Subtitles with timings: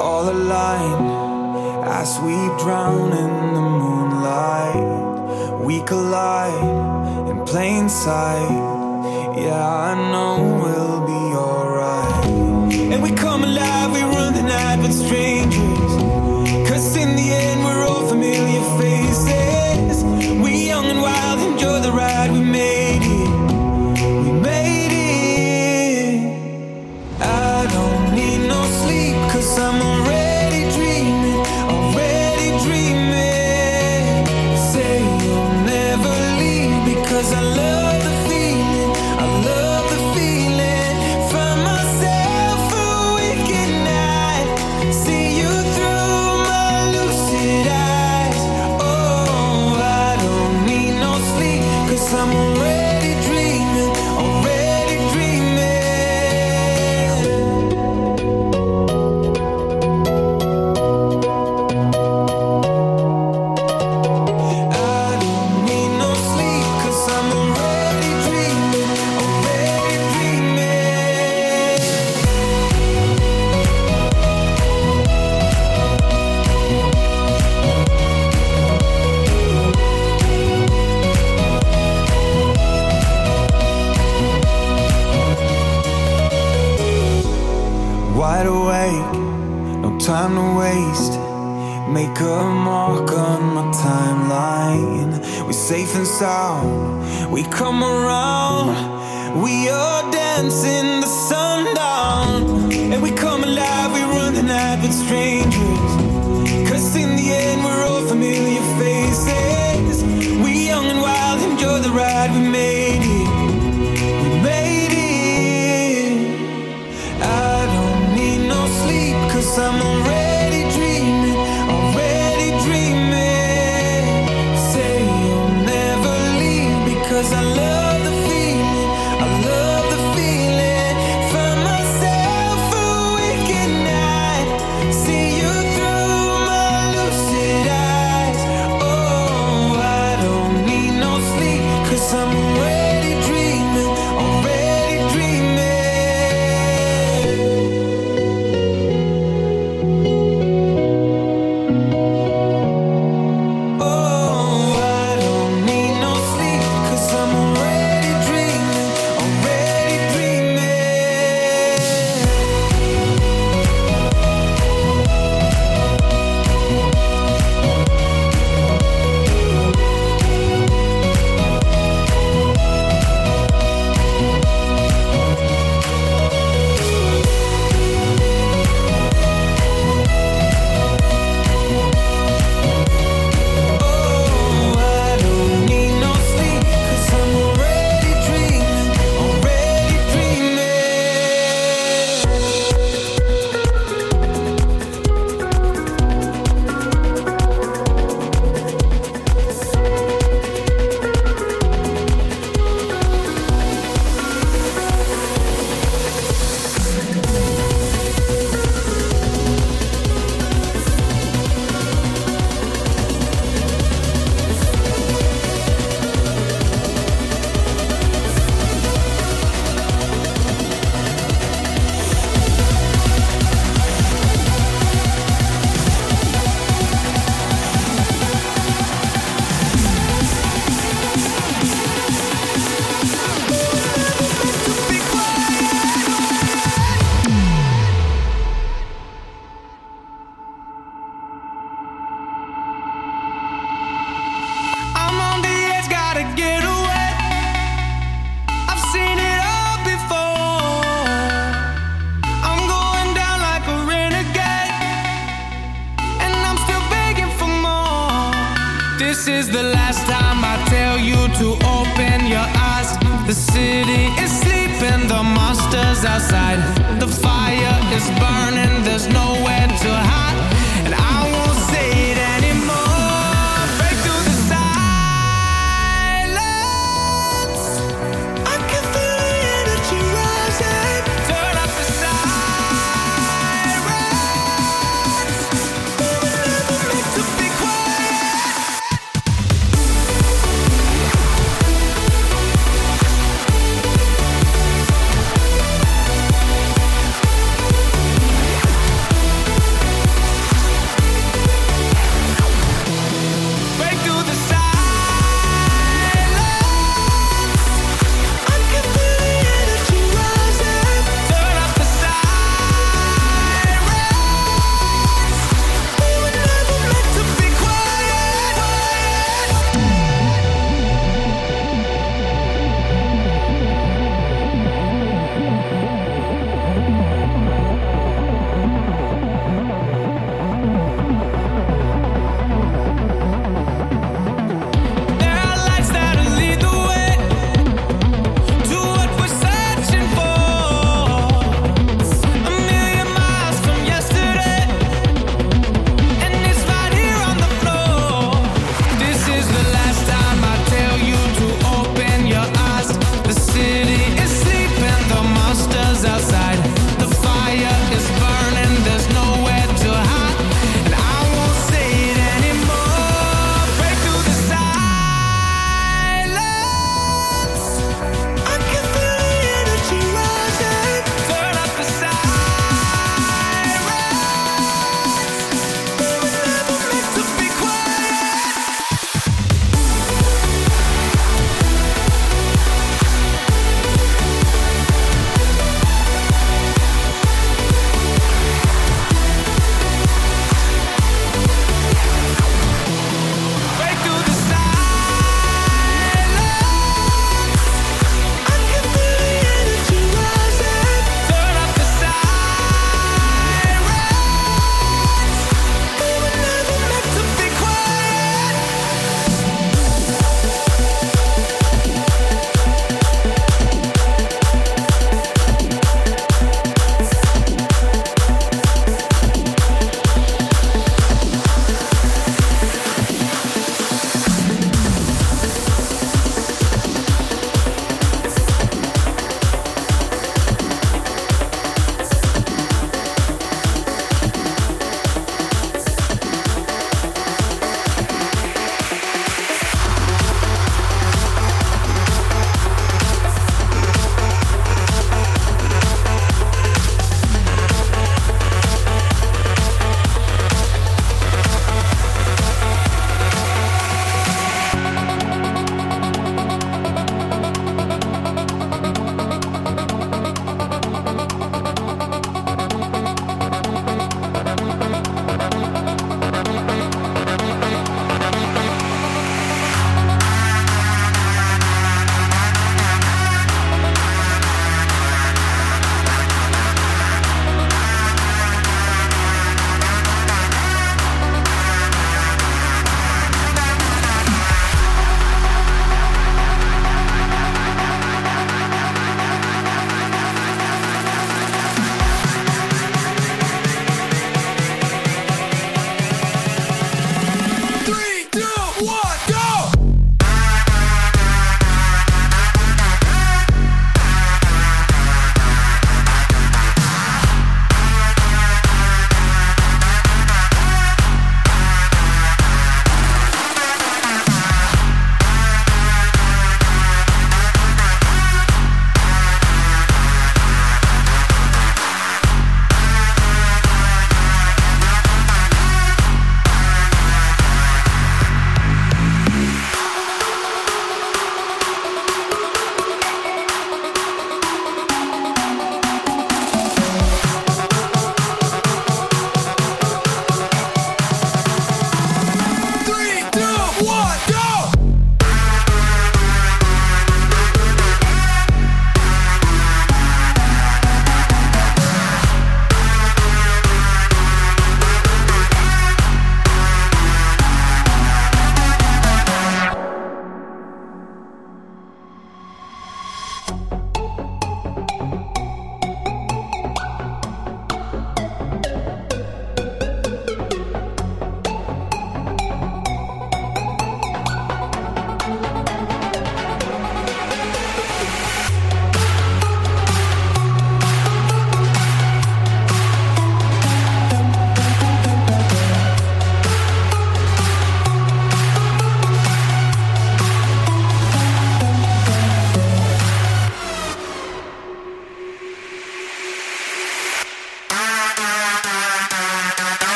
[0.00, 5.60] all aligned as we drown in the moonlight.
[5.60, 8.50] We collide in plain sight.
[9.36, 12.26] Yeah, I know we'll be alright.
[12.92, 15.79] And we come alive, we run the night with strangers.
[90.30, 91.18] time to waste.
[91.88, 95.18] Make a mark on my timeline.
[95.44, 97.32] We're safe and sound.
[97.32, 99.42] We come around.
[99.42, 100.99] We are dancing.
[142.10, 142.39] some